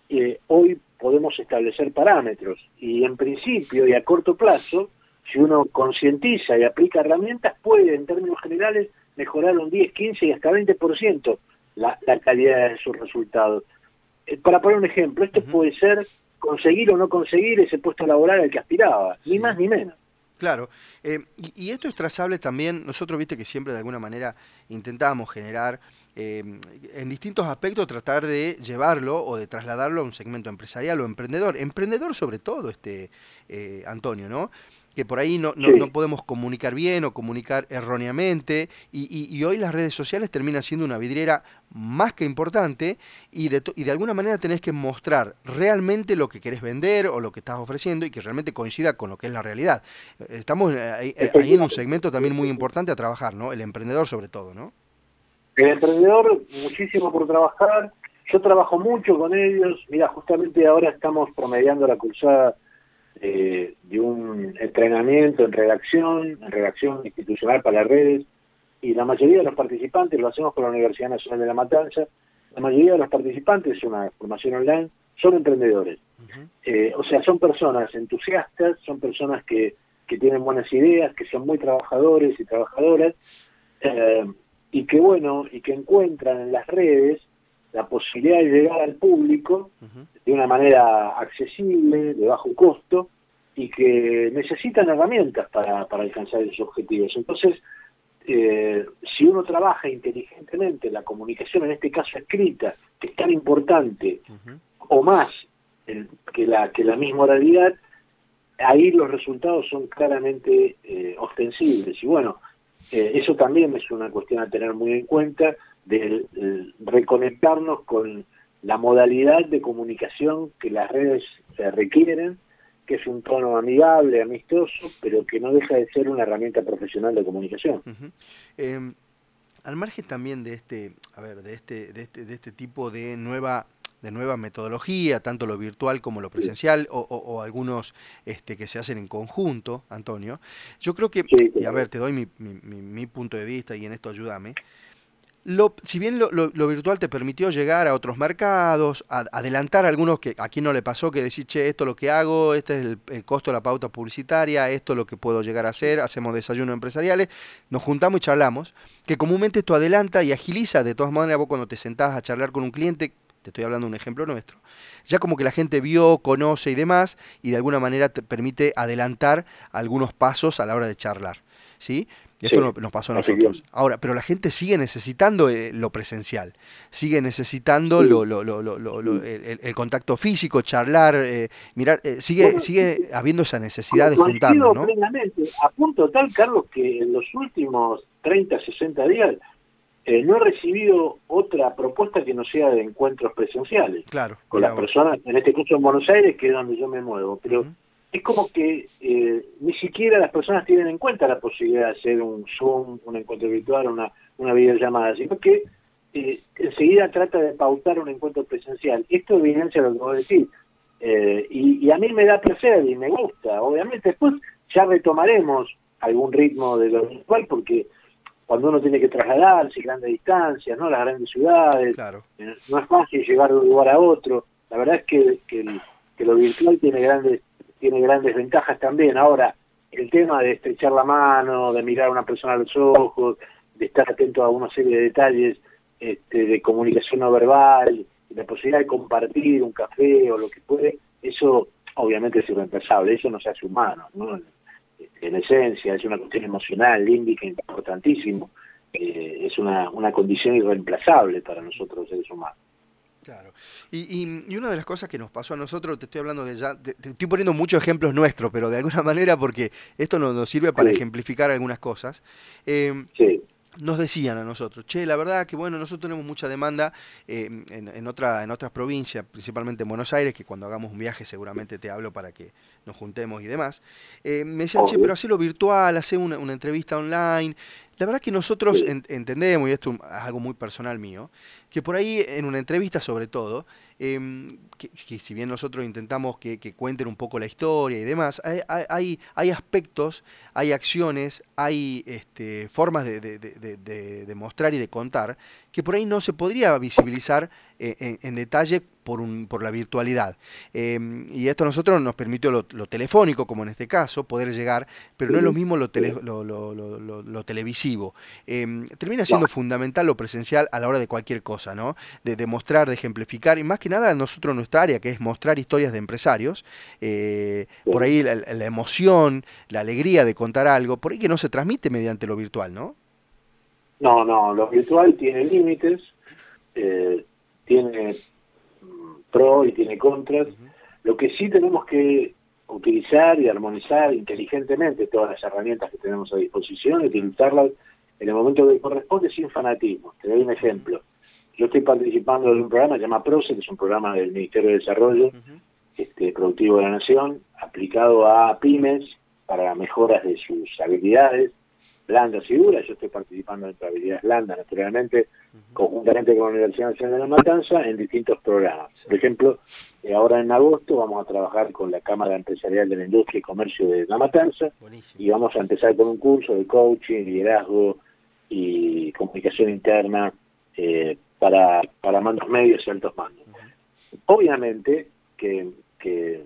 eh, 0.09 0.39
hoy 0.47 0.77
podemos 0.97 1.37
establecer 1.39 1.91
parámetros 1.91 2.59
y 2.77 3.03
en 3.03 3.15
principio 3.15 3.87
y 3.87 3.93
a 3.93 4.03
corto 4.03 4.35
plazo, 4.35 4.89
si 5.31 5.39
uno 5.39 5.65
concientiza 5.65 6.57
y 6.57 6.63
aplica 6.63 7.01
herramientas, 7.01 7.55
puede 7.61 7.95
en 7.95 8.05
términos 8.05 8.39
generales 8.41 8.89
mejorar 9.15 9.57
un 9.57 9.69
10, 9.69 9.93
15 9.93 10.25
y 10.25 10.31
hasta 10.31 10.51
20% 10.51 11.37
la, 11.75 11.97
la 12.05 12.19
calidad 12.19 12.71
de 12.71 12.77
sus 12.77 12.97
resultados. 12.97 13.63
Eh, 14.25 14.37
para 14.37 14.61
poner 14.61 14.79
un 14.79 14.85
ejemplo, 14.85 15.25
esto 15.25 15.41
puede 15.43 15.73
ser 15.75 16.07
conseguir 16.39 16.91
o 16.91 16.97
no 16.97 17.09
conseguir 17.09 17.59
ese 17.59 17.77
puesto 17.77 18.07
laboral 18.07 18.41
al 18.41 18.49
que 18.49 18.59
aspiraba, 18.59 19.17
ni 19.25 19.39
más 19.39 19.57
ni 19.57 19.67
menos. 19.67 19.95
Claro, 20.39 20.69
eh, 21.03 21.25
y, 21.35 21.69
esto 21.71 21.89
es 21.89 21.95
trazable 21.95 22.39
también, 22.39 22.85
nosotros 22.85 23.19
viste 23.19 23.35
que 23.35 23.43
siempre 23.43 23.73
de 23.73 23.79
alguna 23.79 23.99
manera 23.99 24.37
intentábamos 24.69 25.29
generar 25.29 25.81
eh, 26.15 26.59
en 26.93 27.09
distintos 27.09 27.45
aspectos 27.45 27.85
tratar 27.87 28.25
de 28.25 28.57
llevarlo 28.63 29.21
o 29.25 29.35
de 29.35 29.47
trasladarlo 29.47 29.99
a 29.99 30.03
un 30.05 30.13
segmento 30.13 30.49
empresarial 30.49 31.01
o 31.01 31.05
emprendedor, 31.05 31.57
emprendedor 31.57 32.15
sobre 32.15 32.39
todo, 32.39 32.69
este 32.69 33.11
Antonio, 33.85 34.29
¿no? 34.29 34.49
Que 34.99 35.05
por 35.05 35.19
ahí 35.19 35.37
no, 35.37 35.53
no, 35.55 35.93
podemos 35.93 36.23
comunicar 36.23 36.75
bien 36.75 37.05
o 37.05 37.13
comunicar 37.13 37.65
erróneamente 37.69 38.67
y, 38.91 39.41
hoy 39.45 39.55
las 39.55 39.73
redes 39.73 39.93
sociales 39.93 40.29
terminan 40.29 40.61
siendo 40.61 40.85
una 40.85 40.97
vidriera 40.97 41.43
más 41.73 42.11
que 42.11 42.25
importante 42.25 42.97
y 43.31 43.47
de, 43.47 43.63
y 43.77 43.85
de 43.85 43.91
alguna 43.91 44.13
manera 44.13 44.37
tenés 44.39 44.59
que 44.59 44.73
mostrar 44.73 45.35
realmente 45.45 46.17
lo 46.17 46.27
que 46.27 46.41
querés 46.41 46.59
vender 46.59 47.07
o 47.07 47.21
lo 47.21 47.31
que 47.31 47.39
estás 47.39 47.59
ofreciendo 47.59 48.05
y 48.05 48.11
que 48.11 48.19
realmente 48.19 48.51
coincida 48.51 48.97
con 48.97 49.09
lo 49.09 49.15
que 49.15 49.27
es 49.27 49.31
la 49.31 49.41
realidad. 49.41 49.83
Estamos 50.27 50.75
ahí, 50.75 51.15
en 51.17 51.61
un 51.61 51.69
segmento 51.69 52.11
también 52.11 52.35
muy 52.35 52.49
importante 52.49 52.91
a 52.91 52.97
trabajar, 52.97 53.35
¿no? 53.35 53.53
El 53.53 53.61
emprendedor 53.61 54.05
sobre 54.05 54.27
todo, 54.27 54.53
¿no? 54.53 54.73
El 55.55 55.69
emprendedor, 55.69 56.43
muchísimo 56.61 57.09
por 57.09 57.25
trabajar. 57.25 57.93
Yo 58.33 58.41
trabajo 58.41 58.77
mucho 58.77 59.17
con 59.17 59.33
ellos. 59.33 59.79
Mira, 59.87 60.09
justamente 60.09 60.67
ahora 60.67 60.89
estamos 60.89 61.29
promediando 61.37 61.87
la 61.87 61.95
cursada 61.95 62.57
eh, 63.21 63.73
de 63.83 63.99
un 63.99 64.55
entrenamiento 64.59 65.45
en 65.45 65.51
redacción, 65.51 66.39
en 66.41 66.51
redacción 66.51 67.01
institucional 67.03 67.61
para 67.61 67.81
las 67.81 67.89
redes, 67.89 68.25
y 68.81 68.93
la 68.93 69.05
mayoría 69.05 69.39
de 69.39 69.43
los 69.43 69.55
participantes, 69.55 70.19
lo 70.19 70.27
hacemos 70.27 70.53
con 70.53 70.63
la 70.63 70.69
Universidad 70.69 71.09
Nacional 71.09 71.39
de 71.39 71.45
La 71.45 71.53
Matanza, 71.53 72.07
la 72.55 72.61
mayoría 72.61 72.93
de 72.93 72.97
los 72.99 73.09
participantes, 73.09 73.77
es 73.77 73.83
una 73.83 74.09
formación 74.17 74.55
online, 74.55 74.89
son 75.15 75.35
emprendedores. 75.35 75.99
Eh, 76.63 76.93
o 76.95 77.03
sea, 77.03 77.21
son 77.23 77.39
personas 77.39 77.93
entusiastas, 77.93 78.79
son 78.85 78.99
personas 78.99 79.43
que, 79.43 79.75
que 80.07 80.17
tienen 80.17 80.43
buenas 80.43 80.71
ideas, 80.73 81.13
que 81.15 81.25
son 81.25 81.45
muy 81.45 81.57
trabajadores 81.57 82.39
y 82.39 82.45
trabajadoras, 82.45 83.15
eh, 83.81 84.25
y 84.71 84.85
que 84.85 84.99
bueno, 84.99 85.45
y 85.51 85.61
que 85.61 85.73
encuentran 85.73 86.41
en 86.41 86.51
las 86.51 86.67
redes 86.67 87.21
la 87.73 87.87
posibilidad 87.87 88.39
de 88.39 88.49
llegar 88.49 88.81
al 88.81 88.95
público 88.95 89.71
de 90.25 90.31
una 90.31 90.47
manera 90.47 91.09
accesible, 91.19 92.13
de 92.13 92.27
bajo 92.27 92.53
costo, 92.55 93.09
y 93.55 93.69
que 93.69 94.31
necesitan 94.33 94.89
herramientas 94.89 95.49
para, 95.49 95.85
para 95.85 96.03
alcanzar 96.03 96.41
esos 96.41 96.61
objetivos. 96.61 97.11
Entonces, 97.15 97.61
eh, 98.25 98.85
si 99.17 99.25
uno 99.25 99.43
trabaja 99.43 99.89
inteligentemente 99.89 100.89
la 100.89 101.03
comunicación, 101.03 101.65
en 101.65 101.71
este 101.71 101.91
caso 101.91 102.17
escrita, 102.17 102.75
que 102.99 103.07
es 103.07 103.15
tan 103.15 103.31
importante, 103.31 104.21
o 104.77 105.03
más 105.03 105.29
que, 106.33 106.47
la, 106.47 106.71
que 106.71 106.83
la 106.83 106.95
misma 106.95 107.23
oralidad, 107.23 107.73
ahí 108.59 108.91
los 108.91 109.09
resultados 109.09 109.67
son 109.69 109.87
claramente 109.87 110.77
eh, 110.83 111.15
ostensibles. 111.17 112.01
Y 112.03 112.07
bueno, 112.07 112.37
eh, 112.91 113.11
eso 113.15 113.35
también 113.35 113.75
es 113.75 113.89
una 113.91 114.09
cuestión 114.09 114.41
a 114.41 114.49
tener 114.49 114.73
muy 114.73 114.93
en 114.93 115.05
cuenta 115.05 115.55
de 115.89 116.73
reconectarnos 116.79 117.83
con 117.83 118.25
la 118.61 118.77
modalidad 118.77 119.45
de 119.45 119.61
comunicación 119.61 120.51
que 120.59 120.69
las 120.69 120.91
redes 120.91 121.23
requieren, 121.73 122.37
que 122.85 122.95
es 122.95 123.07
un 123.07 123.21
tono 123.21 123.57
amigable, 123.57 124.21
amistoso, 124.21 124.91
pero 125.01 125.25
que 125.25 125.39
no 125.39 125.51
deja 125.53 125.75
de 125.75 125.87
ser 125.87 126.09
una 126.09 126.23
herramienta 126.23 126.61
profesional 126.61 127.15
de 127.15 127.23
comunicación. 127.23 127.81
Em, 128.57 128.93
al 129.63 129.75
margen 129.75 130.05
también 130.05 130.43
de 130.43 130.53
este, 130.53 130.93
a 131.15 131.21
ver, 131.21 131.41
de 131.41 131.53
este, 131.53 131.93
de 131.93 132.01
este, 132.01 132.25
de 132.25 132.33
este 132.33 132.51
tipo 132.51 132.91
de 132.91 133.17
nueva 133.17 133.65
de 134.01 134.11
nueva 134.11 134.37
metodología, 134.37 135.19
tanto 135.19 135.45
lo 135.45 135.57
virtual 135.57 135.99
como 135.99 136.21
lo 136.21 136.29
presencial, 136.29 136.87
o, 136.89 137.41
algunos 137.41 137.93
este, 138.25 138.55
que 138.55 138.65
se 138.65 138.79
hacen 138.79 138.97
en 138.97 139.09
conjunto, 139.09 139.83
Antonio. 139.89 140.39
Yo 140.79 140.95
creo 140.95 141.11
que, 141.11 141.25
y 141.53 141.65
a 141.65 141.71
ver, 141.71 141.89
te 141.89 141.97
doy 141.97 142.13
mi, 142.13 142.25
mi, 142.37 142.81
mi 142.81 143.07
punto 143.07 143.35
de 143.35 143.43
vista 143.43 143.75
y 143.75 143.85
en 143.85 143.91
esto 143.91 144.09
ayúdame. 144.09 144.53
Si 145.83 145.97
bien 145.97 146.19
lo, 146.19 146.51
virtual 146.67 146.99
te 146.99 147.09
permitió 147.09 147.49
llegar 147.49 147.87
a 147.87 147.95
otros 147.95 148.17
mercados, 148.17 149.03
adelantar 149.09 149.87
algunos 149.87 150.19
que 150.19 150.35
a 150.37 150.47
quien 150.47 150.65
no 150.65 150.73
le 150.73 150.83
pasó, 150.83 151.09
que 151.09 151.23
decir, 151.23 151.45
che, 151.45 151.67
esto 151.67 151.85
es 151.85 151.87
lo 151.87 151.95
que 151.95 152.11
hago, 152.11 152.53
este 152.53 152.79
es 152.79 152.97
el, 153.07 153.25
costo 153.25 153.49
de 153.49 153.53
la 153.53 153.63
pauta 153.63 153.89
publicitaria, 153.89 154.69
esto 154.69 154.93
es 154.93 154.97
lo 154.97 155.07
que 155.07 155.17
puedo 155.17 155.41
llegar 155.41 155.65
a 155.65 155.69
hacer, 155.69 156.01
hacemos 156.01 156.35
desayunos 156.35 156.73
empresariales, 156.73 157.29
nos 157.71 157.81
juntamos 157.81 158.19
y 158.19 158.21
charlamos, 158.21 158.75
que 159.07 159.17
comúnmente 159.17 159.59
esto 159.59 159.73
adelanta 159.73 160.21
y 160.21 160.33
agiliza, 160.33 160.83
de 160.83 160.93
todas 160.93 161.11
maneras 161.11 161.39
vos 161.39 161.47
cuando 161.47 161.67
te 161.67 161.77
sentás 161.77 162.15
a 162.15 162.21
charlar 162.21 162.51
con 162.51 162.61
un 162.61 162.69
cliente, 162.69 163.13
te 163.41 163.49
estoy 163.49 163.63
hablando 163.63 163.85
de 163.85 163.89
un 163.89 163.95
ejemplo 163.95 164.27
nuestro, 164.27 164.59
ya 165.03 165.17
como 165.17 165.35
que 165.35 165.43
la 165.43 165.51
gente 165.51 165.81
vio, 165.81 166.19
conoce 166.19 166.69
y 166.69 166.75
demás, 166.75 167.17
y 167.41 167.49
de 167.49 167.55
alguna 167.55 167.79
manera 167.79 168.09
te 168.09 168.21
permite 168.21 168.71
adelantar 168.75 169.45
algunos 169.71 170.13
pasos 170.13 170.59
a 170.59 170.67
la 170.67 170.75
hora 170.75 170.85
de 170.85 170.95
charlar, 170.95 171.41
¿sí? 171.79 172.07
Y 172.41 172.45
esto 172.45 172.73
nos 172.79 172.91
pasó 172.91 173.11
a 173.11 173.15
nosotros. 173.15 173.63
Ahora, 173.71 173.97
pero 173.99 174.13
la 174.13 174.21
gente 174.21 174.49
sigue 174.49 174.77
necesitando 174.77 175.49
eh, 175.49 175.71
lo 175.73 175.89
presencial, 175.89 176.53
sigue 176.89 177.21
necesitando 177.21 178.01
lo, 178.01 178.23
lo, 178.23 178.43
lo, 178.43 179.23
el, 179.23 179.75
contacto 179.75 180.15
físico, 180.15 180.61
charlar, 180.61 181.15
eh, 181.15 181.49
mirar, 181.75 181.99
eh, 182.03 182.21
sigue 182.21 182.59
sigue 182.59 183.09
habiendo 183.13 183.43
esa 183.43 183.59
necesidad 183.59 184.09
de 184.09 184.15
juntarnos. 184.15 184.73
¿no? 184.73 184.87
A 185.63 185.69
punto 185.69 186.09
tal, 186.09 186.31
Carlos, 186.33 186.65
que 186.71 186.99
en 186.99 187.11
los 187.11 187.25
últimos 187.33 188.05
30, 188.21 188.59
60 188.61 189.07
días 189.07 189.35
no 190.23 190.37
he 190.37 190.39
recibido 190.39 191.19
otra 191.27 191.75
propuesta 191.75 192.23
que 192.23 192.33
no 192.33 192.43
sea 192.43 192.69
de 192.69 192.81
encuentros 192.81 193.33
presenciales 193.33 194.05
claro, 194.09 194.37
con 194.47 194.61
las 194.61 194.73
personas, 194.73 195.19
en 195.25 195.37
este 195.37 195.53
caso 195.53 195.75
en 195.75 195.81
Buenos 195.81 196.09
Aires, 196.09 196.35
que 196.37 196.47
es 196.47 196.53
donde 196.53 196.77
yo 196.77 196.87
me 196.87 197.01
muevo. 197.01 197.39
Pero 197.43 197.65
es 198.11 198.23
como 198.23 198.47
que 198.47 198.87
eh, 199.01 199.45
ni 199.59 199.73
siquiera 199.73 200.17
las 200.17 200.31
personas 200.31 200.65
tienen 200.65 200.87
en 200.87 200.97
cuenta 200.97 201.27
la 201.27 201.39
posibilidad 201.39 201.85
de 201.85 201.99
hacer 201.99 202.21
un 202.21 202.43
Zoom, 202.57 202.99
un 203.05 203.15
encuentro 203.15 203.49
virtual, 203.49 203.87
una, 203.87 204.11
una 204.37 204.53
videollamada, 204.53 205.15
sino 205.15 205.37
que 205.37 205.63
eh, 206.13 206.39
enseguida 206.55 207.11
trata 207.11 207.39
de 207.39 207.53
pautar 207.53 207.99
un 207.99 208.09
encuentro 208.09 208.43
presencial. 208.45 209.05
Esto 209.09 209.37
evidencia 209.37 209.81
lo 209.81 209.93
que 209.93 209.99
vos 209.99 210.17
decís. 210.17 210.47
Eh, 211.01 211.47
y, 211.51 211.89
a 211.91 211.97
mí 211.97 212.11
me 212.11 212.25
da 212.25 212.41
placer 212.41 212.83
y 212.85 212.95
me 212.95 213.09
gusta. 213.09 213.61
Obviamente 213.61 214.09
después 214.09 214.33
ya 214.73 214.85
retomaremos 214.85 215.69
algún 215.99 216.33
ritmo 216.33 216.77
de 216.77 216.89
lo 216.89 217.05
virtual 217.05 217.45
porque 217.47 217.87
cuando 218.47 218.69
uno 218.69 218.81
tiene 218.81 218.99
que 218.99 219.07
trasladarse 219.07 219.81
grandes 219.81 220.09
distancias, 220.09 220.77
¿no? 220.79 220.89
Las 220.89 221.01
grandes 221.01 221.29
ciudades, 221.29 221.95
no 222.67 222.79
es 222.79 222.87
fácil 222.87 223.23
llegar 223.23 223.51
de 223.51 223.59
un 223.59 223.69
lugar 223.69 223.89
a 223.89 223.99
otro. 223.99 224.45
La 224.71 224.77
verdad 224.77 224.95
es 224.95 225.03
que, 225.03 225.39
que 225.47 226.25
lo 226.25 226.35
virtual 226.35 226.79
tiene 226.79 227.01
grandes 227.01 227.41
tiene 227.79 228.01
grandes 228.01 228.35
ventajas 228.35 228.79
también. 228.79 229.17
Ahora, 229.17 229.55
el 229.91 230.09
tema 230.09 230.41
de 230.41 230.51
estrechar 230.51 230.91
la 230.91 231.03
mano, 231.03 231.73
de 231.73 231.83
mirar 231.83 232.07
a 232.07 232.11
una 232.11 232.23
persona 232.23 232.53
a 232.53 232.57
los 232.57 232.75
ojos, 232.75 233.37
de 233.75 233.85
estar 233.85 234.09
atento 234.09 234.43
a 234.43 234.49
una 234.49 234.69
serie 234.69 234.97
de 234.97 235.03
detalles 235.03 235.57
este, 235.99 236.45
de 236.45 236.61
comunicación 236.61 237.21
no 237.21 237.31
verbal, 237.31 238.05
la 238.29 238.43
posibilidad 238.43 238.79
de 238.79 238.87
compartir 238.87 239.63
un 239.63 239.71
café 239.71 240.31
o 240.31 240.37
lo 240.37 240.49
que 240.49 240.61
puede, 240.61 240.97
eso 241.21 241.67
obviamente 241.95 242.39
es 242.39 242.49
irreemplazable, 242.49 243.13
eso 243.15 243.29
no 243.29 243.39
se 243.39 243.49
hace 243.49 243.65
humano, 243.65 244.05
¿no? 244.13 244.39
En 245.21 245.35
esencia, 245.35 245.95
es 245.95 246.05
una 246.05 246.17
cuestión 246.17 246.43
emocional, 246.43 247.03
límbica, 247.03 247.45
importantísimo, 247.45 248.51
eh, 248.93 249.39
es 249.41 249.57
una, 249.57 249.89
una 249.89 250.11
condición 250.11 250.55
irreemplazable 250.55 251.41
para 251.41 251.61
nosotros 251.61 252.07
seres 252.07 252.29
humanos. 252.29 252.57
Claro. 253.23 253.53
Y, 253.91 254.23
y, 254.23 254.57
una 254.57 254.69
de 254.69 254.75
las 254.77 254.85
cosas 254.85 255.09
que 255.09 255.17
nos 255.17 255.29
pasó 255.29 255.53
a 255.53 255.57
nosotros, 255.57 255.99
te 255.99 256.05
estoy 256.05 256.19
hablando 256.19 256.45
de 256.45 256.55
ya, 256.55 256.75
te, 256.75 256.91
estoy 256.91 257.27
poniendo 257.27 257.53
muchos 257.53 257.81
ejemplos 257.81 258.13
nuestros, 258.13 258.51
pero 258.51 258.69
de 258.69 258.77
alguna 258.77 259.03
manera 259.03 259.37
porque 259.37 259.71
esto 259.97 260.19
nos, 260.19 260.33
nos 260.33 260.49
sirve 260.49 260.73
para 260.73 260.89
ejemplificar 260.89 261.51
algunas 261.51 261.79
cosas. 261.79 262.23
Eh, 262.65 263.05
sí 263.17 263.43
nos 263.77 263.97
decían 263.97 264.37
a 264.37 264.43
nosotros, 264.43 264.85
che, 264.85 265.05
la 265.05 265.15
verdad 265.15 265.45
que 265.45 265.55
bueno, 265.55 265.77
nosotros 265.77 266.01
tenemos 266.01 266.25
mucha 266.25 266.47
demanda 266.47 266.91
eh, 267.27 267.49
en, 267.69 268.07
otra, 268.07 268.43
en 268.43 268.51
otras 268.51 268.71
provincias, 268.71 269.25
principalmente 269.25 269.83
en 269.83 269.89
Buenos 269.89 270.11
Aires, 270.11 270.33
que 270.33 270.43
cuando 270.43 270.65
hagamos 270.65 270.91
un 270.91 270.97
viaje 270.97 271.23
seguramente 271.23 271.77
te 271.77 271.89
hablo 271.89 272.11
para 272.11 272.31
que 272.31 272.51
nos 272.89 272.97
juntemos 272.97 273.41
y 273.41 273.45
demás, 273.45 273.81
eh, 274.23 274.43
me 274.43 274.63
decían, 274.63 274.85
che, 274.85 274.97
pero 274.97 275.13
hacelo 275.13 275.37
virtual, 275.37 275.95
hace 275.95 276.17
una, 276.17 276.37
una 276.37 276.53
entrevista 276.53 276.97
online. 276.97 277.55
La 277.99 278.05
verdad 278.05 278.21
que 278.21 278.31
nosotros 278.31 278.81
entendemos, 278.87 279.69
y 279.69 279.73
esto 279.73 279.91
es 279.91 279.99
algo 280.01 280.39
muy 280.39 280.53
personal 280.53 280.97
mío, 280.99 281.29
que 281.69 281.81
por 281.81 281.97
ahí 281.97 282.23
en 282.25 282.45
una 282.45 282.57
entrevista 282.57 283.01
sobre 283.01 283.27
todo, 283.27 283.65
em, 283.99 284.47
que, 284.77 285.19
si 285.19 285.33
bien 285.33 285.49
nosotros 285.49 285.83
intentamos 285.83 286.37
que, 286.37 286.57
cuenten 286.77 287.09
un 287.09 287.17
poco 287.17 287.39
la 287.39 287.45
historia 287.45 287.99
y 287.99 288.05
demás, 288.05 288.41
hay, 288.45 289.19
hay, 289.35 289.51
aspectos, 289.51 290.23
hay 290.53 290.71
acciones, 290.71 291.43
hay 291.57 292.05
este, 292.07 292.69
formas 292.69 293.03
de, 293.03 293.19
de, 293.19 294.35
mostrar 294.35 294.73
y 294.73 294.77
de 294.77 294.87
contar 294.87 295.37
que 295.73 295.83
por 295.83 295.95
ahí 295.95 296.05
no 296.05 296.21
se 296.21 296.31
podría 296.31 296.77
visibilizar 296.77 297.49
eh, 297.79 298.17
en, 298.21 298.35
detalle 298.35 298.81
por, 299.09 299.21
un, 299.21 299.47
por 299.47 299.63
la 299.63 299.71
virtualidad. 299.71 300.35
Em, 300.71 301.25
y 301.33 301.47
esto 301.47 301.63
a 301.63 301.65
nosotros 301.65 301.99
nos 301.99 302.13
permitió 302.13 302.51
lo, 302.51 302.63
telefónico, 302.85 303.47
como 303.47 303.63
en 303.63 303.69
este 303.69 303.87
caso, 303.87 304.23
poder 304.23 304.53
llegar, 304.53 304.85
pero 305.17 305.31
no 305.31 305.39
es 305.39 305.43
lo 305.43 305.51
mismo 305.51 305.77
lo, 305.77 305.89
lo, 305.91 307.43
televisivo. 307.43 308.13
Em, 308.45 308.85
termina 308.99 309.25
siendo 309.25 309.47
fundamental 309.47 310.05
lo 310.05 310.15
presencial 310.15 310.69
a 310.71 310.79
la 310.79 310.87
hora 310.87 310.99
de 310.99 311.07
cualquier 311.07 311.41
cosa, 311.41 311.73
¿no? 311.73 311.95
De, 312.23 312.35
demostrar, 312.35 312.87
de 312.87 312.93
ejemplificar, 312.93 313.57
y 313.57 313.63
más 313.63 313.79
que 313.79 313.89
nada 313.89 314.13
nosotros 314.13 314.55
nuestra 314.55 314.83
área, 314.83 314.99
que 314.99 315.09
es 315.09 315.19
mostrar 315.19 315.57
historias 315.57 315.91
de 315.91 315.97
empresarios, 315.97 316.63
eh, 317.01 317.65
por 317.83 318.03
ahí 318.03 318.21
la, 318.21 318.35
la 318.35 318.65
emoción, 318.65 319.43
la 319.69 319.79
alegría 319.79 320.23
de 320.23 320.35
contar 320.35 320.67
algo, 320.67 320.97
por 320.97 321.13
ahí 321.13 321.17
que 321.17 321.29
no 321.29 321.37
se 321.37 321.49
transmite 321.49 321.89
mediante 321.89 322.27
lo 322.27 322.35
virtual, 322.35 322.75
¿no? 322.75 322.93
No, 323.99 324.23
no, 324.23 324.53
lo 324.53 324.67
virtual 324.67 325.15
tiene 325.15 325.45
límites, 325.45 325.99
eh, 326.75 327.25
tiene 327.65 328.15
pro 329.31 329.65
y 329.65 329.71
tiene 329.71 329.97
contras. 329.97 330.47
Lo 331.03 331.15
que 331.15 331.29
sí 331.31 331.49
tenemos 331.49 331.85
que 331.85 332.33
utilizar 332.67 333.39
y 333.39 333.49
armonizar 333.49 334.13
inteligentemente 334.13 335.07
todas 335.07 335.31
las 335.31 335.43
herramientas 335.43 335.89
que 335.91 335.97
tenemos 335.97 336.31
a 336.33 336.37
disposición, 336.37 337.05
utilizarlas 337.05 337.71
en 338.19 338.29
el 338.29 338.35
momento 338.35 338.67
que 338.67 338.79
corresponde 338.79 339.29
sin 339.29 339.49
fanatismo. 339.49 340.13
Te 340.21 340.29
doy 340.29 340.41
un 340.41 340.51
ejemplo. 340.51 341.01
Yo 341.57 341.65
estoy 341.65 341.81
participando 341.81 342.53
de 342.53 342.61
un 342.61 342.69
programa 342.69 342.95
que 342.95 342.99
se 342.99 343.05
llama 343.05 343.23
PROCE, 343.23 343.53
que 343.53 343.59
es 343.59 343.69
un 343.69 343.77
programa 343.77 344.15
del 344.15 344.31
Ministerio 344.31 344.69
de 344.69 344.77
Desarrollo 344.77 345.31
este, 345.97 346.31
Productivo 346.31 346.77
de 346.77 346.83
la 346.83 346.91
Nación, 346.91 347.41
aplicado 347.59 348.27
a 348.27 348.59
pymes 348.59 349.03
para 349.45 349.73
mejoras 349.75 350.23
de 350.23 350.37
sus 350.37 350.69
habilidades 350.79 351.51
blandas 352.09 352.43
y 352.49 352.55
duras. 352.55 352.83
Yo 352.87 352.93
estoy 352.93 353.09
participando 353.09 353.69
en 353.69 353.75
habilidades 353.79 354.23
blandas, 354.23 354.57
naturalmente, 354.57 355.27
conjuntamente 355.73 356.35
con 356.35 356.45
la 356.45 356.51
Universidad 356.51 356.89
Nacional 356.89 357.13
de 357.13 357.19
La 357.19 357.27
Matanza, 357.27 357.81
en 357.83 357.97
distintos 357.97 358.39
programas. 358.41 359.05
Por 359.05 359.13
ejemplo, 359.13 359.59
eh, 360.01 360.13
ahora 360.13 360.39
en 360.39 360.51
agosto 360.51 360.97
vamos 360.97 361.23
a 361.23 361.27
trabajar 361.27 361.71
con 361.71 361.91
la 361.91 362.01
Cámara 362.01 362.35
Empresarial 362.35 362.89
de 362.89 362.95
la 362.95 363.05
Industria 363.05 363.39
y 363.39 363.41
Comercio 363.43 363.87
de 363.87 364.07
La 364.07 364.17
Matanza 364.17 364.71
y 365.19 365.29
vamos 365.29 365.55
a 365.55 365.59
empezar 365.59 365.95
con 365.95 366.07
un 366.07 366.17
curso 366.17 366.55
de 366.55 366.65
coaching, 366.65 367.25
liderazgo 367.25 367.97
y 368.49 369.11
comunicación 369.11 369.69
interna 369.69 370.33
eh, 370.75 371.15
para, 371.37 371.81
para 372.01 372.21
mandos 372.21 372.49
medios 372.49 372.81
y 372.87 372.89
altos 372.89 373.15
mandos. 373.15 373.45
Obviamente 374.25 375.09
que, 375.37 375.69
que 375.99 376.43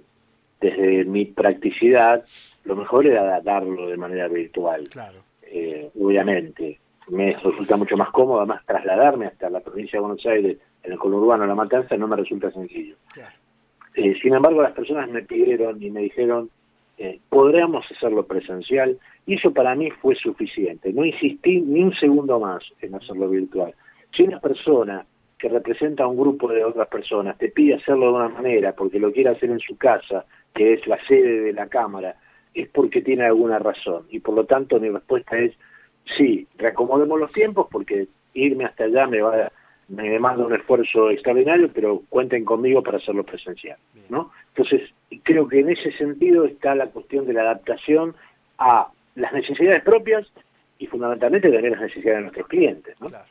desde 0.59 1.05
mi 1.05 1.23
practicidad, 1.25 2.25
lo 2.65 2.75
mejor 2.75 3.07
era 3.07 3.39
darlo 3.39 3.87
de 3.87 3.95
manera 3.95 4.27
virtual. 4.27 4.89
Claro 4.89 5.23
eh, 5.53 5.91
obviamente. 5.99 6.79
Me 7.09 7.33
resulta 7.33 7.77
mucho 7.77 7.95
más 7.95 8.09
cómodo, 8.09 8.39
además 8.39 8.65
trasladarme 8.65 9.27
hasta 9.27 9.49
la 9.49 9.59
provincia 9.59 9.97
de 9.97 10.05
Buenos 10.05 10.25
Aires, 10.25 10.57
en 10.81 10.91
el 10.91 10.97
conurbano 10.97 11.45
La 11.45 11.53
Matanza, 11.53 11.95
no 11.95 12.07
me 12.07 12.15
resulta 12.15 12.49
sencillo. 12.51 12.95
Eh, 13.93 14.15
sin 14.21 14.33
embargo, 14.33 14.61
las 14.61 14.71
personas 14.71 15.09
me 15.09 15.21
pidieron 15.21 15.81
y 15.83 15.91
me 15.91 16.01
dijeron, 16.01 16.49
eh, 16.97 17.19
podríamos 17.29 17.85
hacerlo 17.91 18.25
presencial, 18.25 18.97
y 19.25 19.35
eso 19.35 19.53
para 19.53 19.75
mí 19.75 19.91
fue 19.91 20.15
suficiente. 20.15 20.91
No 20.91 21.05
insistí 21.05 21.61
ni 21.61 21.83
un 21.83 21.93
segundo 21.93 22.39
más 22.39 22.63
en 22.81 22.95
hacerlo 22.95 23.29
virtual. 23.29 23.75
Si 24.15 24.23
una 24.23 24.39
persona 24.39 25.05
que 25.37 25.49
representa 25.49 26.05
a 26.05 26.07
un 26.07 26.17
grupo 26.17 26.47
de 26.47 26.63
otras 26.63 26.87
personas 26.87 27.37
te 27.37 27.49
pide 27.49 27.75
hacerlo 27.75 28.07
de 28.07 28.13
una 28.13 28.29
manera 28.29 28.73
porque 28.73 28.97
lo 28.97 29.11
quiere 29.11 29.29
hacer 29.29 29.51
en 29.51 29.59
su 29.59 29.77
casa, 29.77 30.25
que 30.53 30.73
es 30.73 30.87
la 30.87 30.97
sede 31.05 31.41
de 31.41 31.53
la 31.53 31.67
Cámara, 31.67 32.15
es 32.53 32.67
porque 32.69 33.01
tiene 33.01 33.25
alguna 33.25 33.59
razón. 33.59 34.05
Y 34.09 34.19
por 34.19 34.35
lo 34.35 34.45
tanto 34.45 34.79
mi 34.79 34.89
respuesta 34.89 35.37
es, 35.37 35.53
sí, 36.17 36.47
reacomodemos 36.57 37.19
los 37.19 37.31
tiempos 37.31 37.67
porque 37.71 38.07
irme 38.33 38.65
hasta 38.65 38.85
allá 38.85 39.07
me 39.07 39.21
va 39.21 39.51
me 39.89 40.09
demanda 40.09 40.45
un 40.45 40.53
esfuerzo 40.55 41.09
extraordinario, 41.09 41.69
pero 41.71 42.01
cuenten 42.09 42.45
conmigo 42.45 42.81
para 42.81 42.97
hacerlo 42.97 43.23
presencial, 43.23 43.77
¿no? 44.09 44.31
Entonces, 44.55 44.89
creo 45.23 45.47
que 45.47 45.59
en 45.59 45.69
ese 45.69 45.91
sentido 45.91 46.45
está 46.45 46.73
la 46.73 46.87
cuestión 46.87 47.27
de 47.27 47.33
la 47.33 47.41
adaptación 47.41 48.15
a 48.57 48.87
las 49.15 49.33
necesidades 49.33 49.83
propias 49.83 50.25
y 50.79 50.87
fundamentalmente 50.87 51.51
también 51.51 51.73
las 51.73 51.81
necesidades 51.81 52.17
de 52.17 52.21
nuestros 52.21 52.47
clientes, 52.47 52.95
¿no? 52.99 53.09
Claro, 53.09 53.25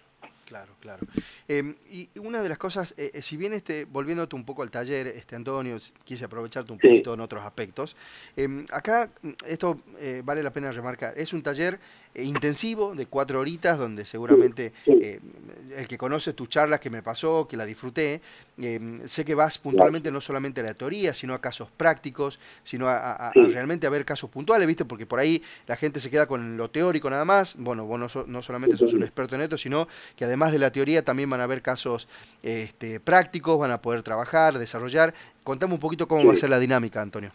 claro. 0.81 1.07
Em, 1.49 1.75
y 1.91 2.09
una 2.19 2.43
de 2.43 2.49
las 2.49 2.59
cosas, 2.59 2.95
eh, 2.97 3.11
eh, 3.15 3.23
si 3.23 3.37
bien 3.37 3.53
este, 3.53 3.85
volviéndote 3.85 4.37
un 4.37 4.45
poco 4.45 4.63
al 4.63 4.71
taller, 4.71 5.07
este 5.07 5.37
Antonio, 5.37 5.77
quise 6.05 6.25
aprovecharte 6.25 6.73
un 6.73 6.79
poquito 6.79 7.15
en 7.15 7.21
otros 7.21 7.45
aspectos. 7.45 7.97
Em, 8.37 8.67
acá, 8.71 9.11
esto 9.47 9.83
eh, 9.99 10.23
vale 10.25 10.43
la 10.43 10.53
pena 10.53 10.71
remarcar, 10.71 11.15
es 11.17 11.33
un 11.33 11.43
taller 11.43 11.79
intensivo 12.15 12.95
de 12.95 13.07
cuatro 13.07 13.41
horitas 13.41 13.79
donde 13.79 14.05
seguramente 14.05 14.73
el 14.87 15.89
que 15.89 15.97
conoce 15.97 16.33
tus 16.33 16.49
charlas 16.49 16.81
que 16.81 16.91
me 16.91 17.03
pasó, 17.03 17.49
que 17.49 17.57
la 17.57 17.65
disfruté, 17.65 18.21
em, 18.59 19.01
sé 19.07 19.25
que 19.25 19.35
vas 19.35 19.59
puntualmente 19.59 20.11
no 20.11 20.21
solamente 20.21 20.61
a 20.61 20.65
la 20.65 20.75
teoría, 20.75 21.15
sino 21.15 21.35
a 21.35 21.41
casos 21.41 21.69
prácticos, 21.77 22.39
sino 22.63 22.89
a, 22.89 23.33
realmente 23.35 23.87
a 23.87 23.91
ver 23.91 24.05
casos 24.05 24.31
puntuales, 24.31 24.67
¿viste? 24.67 24.85
Porque 24.85 25.07
por 25.07 25.19
ahí 25.19 25.43
la 25.67 25.77
gente 25.77 26.01
se 26.01 26.11
queda 26.11 26.27
con 26.27 26.57
lo 26.57 26.71
teórico 26.71 27.09
nada 27.09 27.25
más. 27.25 27.57
Bueno, 27.59 27.87
vos 27.87 27.99
no, 27.99 28.25
no 28.27 28.43
solamente 28.43 28.77
sos 28.77 28.95
un 28.95 29.03
experto 29.03 29.35
en 29.35 29.43
esto, 29.43 29.57
sino 29.57 29.89
que 30.17 30.25
además 30.25 30.53
de 30.53 30.59
la 30.59 30.71
teoría 30.71 31.03
también 31.03 31.31
van 31.31 31.41
a 31.41 31.45
haber 31.45 31.63
casos 31.63 32.09
este, 32.43 33.01
prácticos, 33.01 33.59
van 33.59 33.71
a 33.71 33.81
poder 33.81 34.03
trabajar, 34.03 34.59
desarrollar. 34.59 35.15
Contame 35.45 35.75
un 35.75 35.81
poquito 35.81 36.07
cómo 36.07 36.27
va 36.27 36.35
a 36.35 36.37
ser 36.37 36.51
la 36.51 36.59
dinámica, 36.59 37.01
Antonio. 37.01 37.33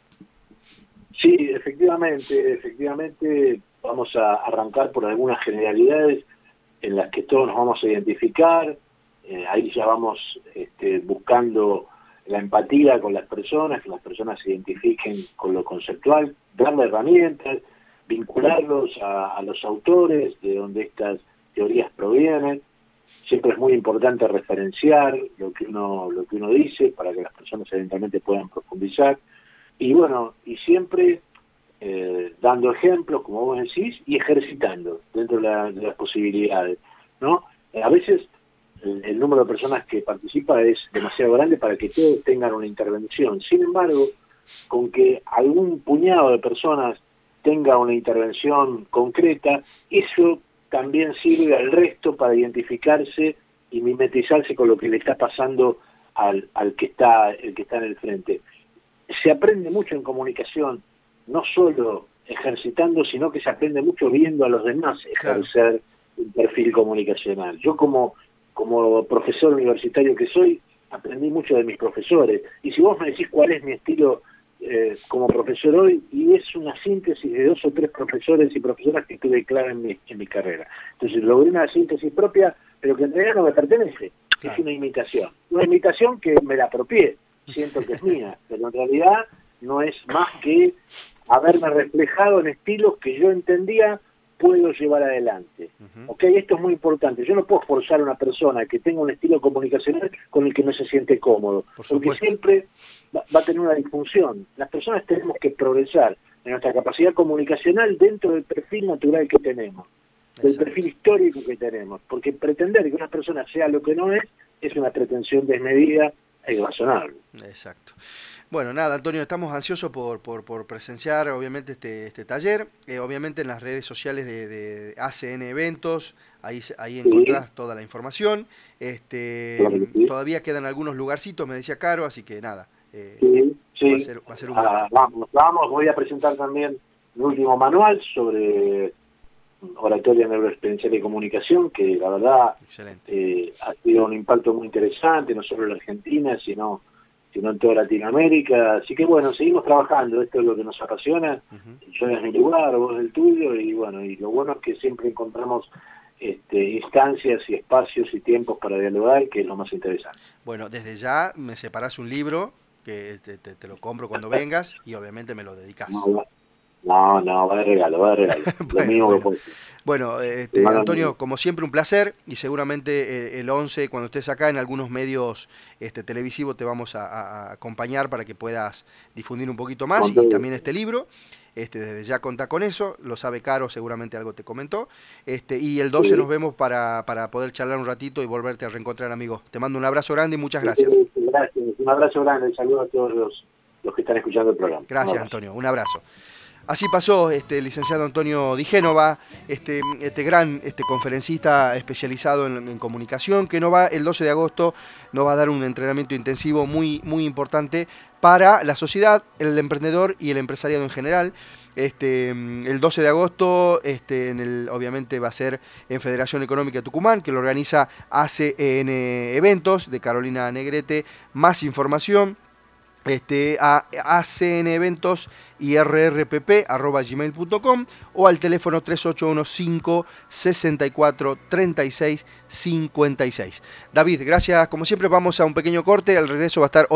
Sí, 1.20 1.36
efectivamente, 1.52 2.54
efectivamente 2.54 3.62
vamos 3.88 4.16
a 4.16 4.36
arrancar 4.36 4.92
por 4.92 5.06
algunas 5.06 5.44
generalidades 5.44 6.24
en 6.82 6.96
las 6.96 7.10
que 7.10 7.24
todos 7.24 7.48
nos 7.48 7.56
vamos 7.56 7.84
a 7.84 7.88
identificar. 7.88 8.78
Eh, 9.24 9.46
ahí 9.50 9.72
ya 9.74 9.86
vamos 9.86 10.20
este, 10.54 11.00
buscando 11.00 11.88
la 12.28 12.40
empatía 12.40 13.00
con 13.00 13.14
las 13.14 13.26
personas, 13.28 13.82
que 13.82 13.90
las 13.90 14.02
personas 14.02 14.40
se 14.40 14.52
identifiquen 14.52 15.16
con 15.36 15.54
lo 15.54 15.64
conceptual, 15.64 16.36
darle 16.56 16.86
herramientas, 16.86 17.60
vincularlos 18.08 18.92
a, 19.02 19.42
los 19.44 19.64
autores 19.64 20.40
de 20.42 20.56
donde 20.56 20.84
estas 20.84 21.20
teorías 21.54 21.92
provienen, 21.96 22.62
siempre 23.28 23.52
es 23.52 23.58
muy 23.58 23.74
importante 23.74 24.28
referenciar 24.28 25.18
lo 25.38 25.52
que 25.52 25.66
uno 25.66 26.10
lo 26.12 26.26
que 26.26 26.38
uno 26.38 26.50
dice 26.50 26.94
para 26.96 27.12
que 27.14 27.22
las 27.22 27.34
personas 27.34 27.68
eventualmente 27.72 28.20
puedan 28.20 28.48
profundizar 28.48 29.18
y 29.80 29.94
bueno 29.94 30.34
y 30.46 30.56
siempre 30.58 31.22
eh, 31.80 32.34
dando 32.42 32.72
ejemplos 32.72 33.22
como 33.24 33.46
vos 33.46 33.60
decís 33.60 33.96
y 34.06 34.18
ejercitando 34.18 35.02
dentro 35.14 35.40
de, 35.40 35.82
las 35.82 35.96
posibilidades 35.96 36.80
no 37.22 37.44
eh, 37.74 37.84
a 37.84 37.90
veces 37.90 38.22
el, 38.84 39.20
número 39.20 39.44
de 39.44 39.50
personas 39.50 39.86
que 39.86 40.02
participa 40.02 40.62
es 40.62 40.78
demasiado 40.94 41.34
grande 41.34 41.58
para 41.58 41.78
que 41.78 41.90
todos 41.90 42.24
tengan 42.24 42.54
una 42.54 42.68
intervención 42.68 43.42
sin 43.42 43.64
embargo 43.64 44.08
con 44.68 44.92
que 44.92 45.22
algún 45.26 45.80
puñado 45.82 46.32
de 46.32 46.40
personas 46.40 47.00
tenga 47.44 47.78
una 47.78 47.94
intervención 47.94 48.86
concreta 48.90 49.62
eso 49.90 50.40
también 50.70 51.14
sirve 51.22 51.56
al 51.56 51.72
resto 51.72 52.16
para 52.16 52.36
identificarse 52.36 53.36
y 53.72 53.82
mimetizarse 53.82 54.56
con 54.56 54.68
lo 54.68 54.78
que 54.78 54.90
le 54.90 54.98
está 54.98 55.16
pasando 55.16 55.78
al, 56.16 56.50
al 56.54 56.74
que 56.74 56.88
está 56.88 57.32
el 57.32 57.54
que 57.54 57.62
está 57.64 57.78
en 57.78 57.84
el 57.84 57.96
frente. 57.98 58.42
Se 59.24 59.32
aprende 59.32 59.70
mucho 59.70 59.96
en 59.96 60.04
comunicación, 60.04 60.84
no 61.28 61.44
solo 61.54 62.08
ejercitando, 62.26 63.06
sino 63.06 63.32
que 63.32 63.40
se 63.40 63.50
aprende 63.50 63.82
mucho 63.82 64.10
viendo 64.10 64.46
a 64.46 64.50
los 64.50 64.64
demás 64.64 65.00
ejercer 65.06 65.82
un 66.18 66.32
perfil 66.32 66.72
comunicacional. 66.72 67.58
Yo 67.60 67.76
como, 67.76 68.16
como 68.54 69.04
profesor 69.06 69.54
universitario 69.54 70.16
que 70.16 70.28
soy, 70.28 70.60
aprendí 70.90 71.30
mucho 71.30 71.56
de 71.56 71.64
mis 71.64 71.78
profesores. 71.78 72.42
Y 72.64 72.72
si 72.72 72.82
vos 72.82 73.00
me 73.00 73.12
decís 73.12 73.28
cuál 73.30 73.52
es 73.52 73.64
mi 73.64 73.74
estilo 73.74 74.22
eh, 74.60 74.98
como 75.08 75.28
profesor 75.28 75.76
hoy 75.76 76.04
y 76.12 76.34
es 76.34 76.56
una 76.56 76.74
síntesis 76.82 77.32
de 77.32 77.46
dos 77.46 77.64
o 77.64 77.72
tres 77.72 77.92
profesores 77.92 78.54
y 78.56 78.60
profesoras 78.60 79.06
que 79.06 79.18
tuve 79.18 79.46
clara 79.46 79.72
en 79.72 79.84
mi, 79.84 79.98
en 80.08 80.18
mi 80.18 80.28
carrera. 80.28 80.68
Entonces 80.94 81.24
logré 81.24 81.52
una 81.52 81.68
síntesis 81.68 82.12
propia, 82.12 82.56
pero 82.80 82.96
que 82.96 83.04
en 83.04 83.14
realidad 83.14 83.36
no 83.36 83.44
me 83.44 83.52
pertenece, 83.52 84.12
es 84.42 84.60
una 84.60 84.72
imitación. 84.72 85.30
Una 85.52 85.64
imitación 85.64 86.20
que 86.20 86.36
me 86.44 86.56
la 86.56 86.66
apropié, 86.66 87.18
siento 87.48 87.82
que 87.86 87.94
es 87.94 88.04
mía, 88.04 88.38
pero 88.50 88.68
en 88.68 88.74
realidad 88.74 89.26
no 89.62 89.82
es 89.82 89.96
más 90.12 90.30
que 90.42 90.74
haberme 91.30 91.70
reflejado 91.70 92.40
en 92.40 92.48
estilos 92.48 92.98
que 92.98 93.20
yo 93.20 93.32
entendía 93.32 94.00
puedo 94.38 94.72
llevar 94.72 95.04
adelante. 95.04 95.70
¿Ok? 96.08 96.24
Esto 96.24 96.56
es 96.56 96.62
muy 96.62 96.74
importante. 96.74 97.26
Yo 97.26 97.36
no 97.36 97.46
puedo 97.46 97.62
forzar 97.62 98.00
a 98.00 98.04
una 98.04 98.16
persona 98.16 98.66
que 98.66 98.80
tenga 98.80 99.02
un 99.02 99.10
estilo 99.10 99.42
comunicacional 99.42 100.12
con 100.30 100.46
el 100.46 100.54
que 100.54 100.64
no 100.64 100.74
se 100.74 100.86
siente 100.86 101.20
cómodo, 101.20 101.66
porque 101.90 102.12
siempre 102.12 102.68
va, 103.16 103.24
a 103.34 103.42
tener 103.42 103.62
una 103.62 103.74
disfunción. 103.74 104.46
Las 104.58 104.70
personas 104.70 105.06
tenemos 105.06 105.38
que 105.42 105.52
progresar 105.52 106.18
en 106.46 106.52
nuestra 106.52 106.74
capacidad 106.74 107.14
comunicacional 107.14 107.98
dentro 107.98 108.32
del 108.32 108.44
perfil 108.44 108.88
natural 108.88 109.28
que 109.28 109.40
tenemos, 109.40 109.88
del 110.42 110.56
perfil 110.56 110.88
histórico 110.88 111.40
que 111.46 111.58
tenemos, 111.58 112.02
porque 112.08 112.32
pretender 112.32 112.84
que 112.84 112.96
una 112.96 113.08
persona 113.08 113.44
sea 113.52 113.68
lo 113.68 113.82
que 113.82 113.96
no 113.96 114.14
es 114.14 114.24
es 114.62 114.76
una 114.76 114.92
pretensión 114.92 115.46
desmedida 115.46 116.14
e 116.46 116.54
irrazonable. 116.54 117.16
Exacto. 117.34 117.94
Bueno, 118.50 118.72
nada, 118.72 118.96
Antonio, 118.96 119.22
estamos 119.22 119.52
ansiosos 119.54 119.90
por, 119.90 120.22
por, 120.22 120.66
presenciar, 120.66 121.28
obviamente, 121.30 121.74
este, 121.74 122.08
este 122.08 122.24
taller. 122.24 122.68
Eh, 122.88 123.00
obviamente 123.00 123.42
en 123.42 123.50
las 123.50 123.62
redes 123.62 123.86
sociales 123.86 124.26
de, 124.26 124.94
ACN 124.98 125.42
Eventos, 125.42 126.16
ahí, 126.42 126.62
ahí 126.78 127.00
encontrás 127.00 127.54
toda 127.54 127.76
la 127.76 127.82
información. 127.82 128.48
Este, 128.80 129.60
Todavía 130.08 130.44
quedan 130.44 130.66
algunos 130.66 130.96
lugarcitos, 130.96 131.46
me 131.46 131.56
decía 131.56 131.78
Caro, 131.78 132.06
así 132.06 132.24
que 132.24 132.40
nada. 132.40 132.70
Eh, 132.94 133.18
sí, 133.78 133.92
Va, 133.92 133.98
a 133.98 134.00
ser, 134.00 134.20
va 134.20 134.34
a 134.34 134.38
ser 134.38 134.52
un... 134.52 134.58
Ah, 134.58 134.88
vamos, 134.92 135.28
vamos, 135.34 135.70
voy 135.70 135.90
a 135.90 135.96
presentar 135.96 136.38
también 136.38 136.78
mi 137.16 137.26
último 137.26 137.58
manual 137.58 138.02
sobre 138.14 138.94
oratoria 139.76 140.26
neuroexperiencial 140.28 140.94
y 140.94 141.02
comunicación, 141.02 141.70
que 141.72 141.98
la 141.98 142.10
verdad 142.12 142.56
eh, 143.08 143.54
ha 143.60 143.74
sido 143.84 144.06
un 144.06 144.14
impacto 144.14 144.54
muy 144.54 144.68
interesante, 144.68 145.36
no 145.36 145.44
solo 145.44 145.64
en 145.64 145.70
la 145.70 145.76
Argentina, 145.76 146.40
sino 146.46 146.82
sino 147.38 147.52
en 147.52 147.60
toda 147.60 147.76
Latinoamérica. 147.76 148.78
Así 148.78 148.96
que 148.96 149.06
bueno, 149.06 149.32
seguimos 149.32 149.64
trabajando, 149.64 150.24
esto 150.24 150.40
es 150.40 150.46
lo 150.46 150.56
que 150.56 150.64
nos 150.64 150.82
apasiona. 150.82 151.40
Yo 151.92 152.08
es 152.08 152.22
mi 152.24 152.32
lugar, 152.32 152.76
vos 152.76 153.00
el 153.00 153.12
tuyo, 153.12 153.54
y 153.54 153.74
bueno, 153.74 154.04
y 154.04 154.16
lo 154.16 154.32
bueno 154.32 154.54
es 154.54 154.58
que 154.60 154.76
siempre 154.78 155.10
encontramos 155.10 155.70
este, 156.20 156.64
instancias 156.72 157.44
y 157.48 157.54
espacios 157.54 158.12
y 158.12 158.22
tiempos 158.22 158.58
para 158.60 158.80
dialogar, 158.80 159.30
que 159.30 159.42
es 159.42 159.46
lo 159.46 159.56
más 159.56 159.72
interesante. 159.72 160.18
Bueno, 160.46 160.68
desde 160.68 160.96
ya 160.96 161.32
me 161.36 161.56
separas 161.56 162.00
un 162.00 162.10
libro 162.10 162.54
que 162.84 163.20
te, 163.20 163.68
lo 163.68 163.78
compro 163.78 164.10
cuando 164.10 164.30
vengas 164.30 164.76
y 164.84 164.96
obviamente 164.96 165.36
me 165.36 165.44
lo 165.44 165.56
dedicas. 165.56 165.90
No, 165.92 166.24
no, 166.84 167.48
va 167.48 167.58
de 167.58 167.64
regalo, 167.64 168.00
va 168.00 168.10
de 168.12 168.16
regalo. 168.16 168.42
lo 168.74 168.86
mismo 168.86 169.32
que 169.32 169.38
bueno, 169.88 170.20
este, 170.20 170.68
Antonio, 170.68 171.16
como 171.16 171.38
siempre 171.38 171.64
un 171.64 171.72
placer 171.72 172.14
y 172.26 172.36
seguramente 172.36 172.92
eh, 173.38 173.40
el 173.40 173.50
11, 173.50 173.88
cuando 173.88 174.08
estés 174.08 174.28
acá 174.28 174.50
en 174.50 174.58
algunos 174.58 174.90
medios 174.90 175.48
este, 175.80 176.04
televisivos, 176.04 176.58
te 176.58 176.66
vamos 176.66 176.94
a, 176.96 177.54
acompañar 177.54 178.10
para 178.10 178.26
que 178.26 178.36
puedas 178.36 178.86
difundir 179.16 179.50
un 179.50 179.56
poquito 179.56 179.88
más 179.88 180.10
y 180.10 180.28
también 180.28 180.54
este 180.54 180.74
libro. 180.74 181.08
Este, 181.56 181.80
desde 181.80 182.04
ya 182.04 182.20
contá 182.20 182.48
con 182.48 182.64
eso, 182.64 182.98
lo 183.02 183.16
sabe 183.16 183.40
Caro, 183.40 183.70
seguramente 183.70 184.18
algo 184.18 184.34
te 184.34 184.44
comentó. 184.44 184.90
Este, 185.26 185.58
y 185.58 185.80
el 185.80 185.90
12 185.90 186.18
nos 186.18 186.28
vemos 186.28 186.54
para, 186.54 187.06
para 187.08 187.32
poder 187.32 187.54
charlar 187.54 187.78
un 187.78 187.86
ratito 187.86 188.22
y 188.22 188.26
volverte 188.26 188.66
a 188.66 188.68
reencontrar, 188.70 189.14
amigo. 189.14 189.42
Te 189.52 189.58
mando 189.58 189.80
un 189.80 189.86
abrazo 189.86 190.14
grande 190.14 190.36
y 190.36 190.38
muchas 190.38 190.64
gracias. 190.64 190.92
gracias, 191.16 191.66
un 191.80 191.90
abrazo 191.90 192.26
grande, 192.26 192.54
saludo 192.56 192.82
a 192.82 192.88
todos 192.88 193.14
los, 193.14 193.46
los 193.84 193.96
que 193.96 194.02
están 194.02 194.18
escuchando 194.18 194.52
el 194.52 194.58
programa. 194.58 194.86
Gracias, 194.90 195.22
Antonio, 195.22 195.54
un 195.54 195.66
abrazo. 195.66 196.02
Así 196.68 196.86
pasó 196.92 197.32
este, 197.32 197.62
licenciado 197.62 198.04
Antonio 198.04 198.58
Di 198.58 198.66
Génova, 198.66 199.20
este, 199.48 199.80
este 200.02 200.24
gran 200.24 200.60
este, 200.66 200.84
conferencista 200.84 201.78
especializado 201.78 202.46
en, 202.46 202.78
comunicación, 202.78 203.48
que 203.48 203.62
no 203.62 203.72
va 203.72 203.88
el 203.88 204.04
12 204.04 204.26
de 204.26 204.30
agosto, 204.32 204.76
nos 205.14 205.26
va 205.26 205.32
a 205.32 205.36
dar 205.38 205.50
un 205.50 205.64
entrenamiento 205.64 206.14
intensivo 206.14 206.68
muy, 206.68 207.00
muy 207.06 207.24
importante 207.24 207.88
para 208.20 208.66
la 208.66 208.76
sociedad, 208.76 209.24
el 209.40 209.58
emprendedor 209.58 210.18
y 210.20 210.32
el 210.32 210.38
empresariado 210.38 210.84
en 210.84 210.90
general. 210.90 211.34
Este, 211.78 212.32
el 212.32 212.80
12 212.82 213.02
de 213.02 213.08
agosto, 213.08 213.80
este, 213.84 214.30
en 214.30 214.42
el, 214.42 214.68
obviamente 214.70 215.20
va 215.20 215.30
a 215.30 215.32
ser 215.32 215.62
en 215.88 216.02
Federación 216.02 216.44
Económica 216.44 216.82
Tucumán, 216.82 217.22
que 217.22 217.32
lo 217.32 217.40
organiza 217.40 217.88
ACN 218.10 218.90
Eventos 218.90 219.90
de 219.90 220.02
Carolina 220.02 220.52
Negrete. 220.52 221.06
Más 221.32 221.64
información 221.64 222.36
este, 223.10 223.58
a 223.60 223.88
acneventos 224.04 225.30
y 225.60 225.76
gmail.com 225.76 227.86
o 228.14 228.28
al 228.28 228.40
teléfono 228.40 228.82
3815 228.82 230.08
64 230.30 231.38
36 231.50 232.26
56. 232.48 233.62
David, 233.94 234.22
gracias. 234.26 234.68
Como 234.68 234.86
siempre, 234.86 235.08
vamos 235.08 235.40
a 235.40 235.46
un 235.46 235.54
pequeño 235.54 235.84
corte. 235.84 236.18
Al 236.18 236.28
regreso 236.28 236.62
va 236.62 236.66
a 236.66 236.70
estar 236.70 236.86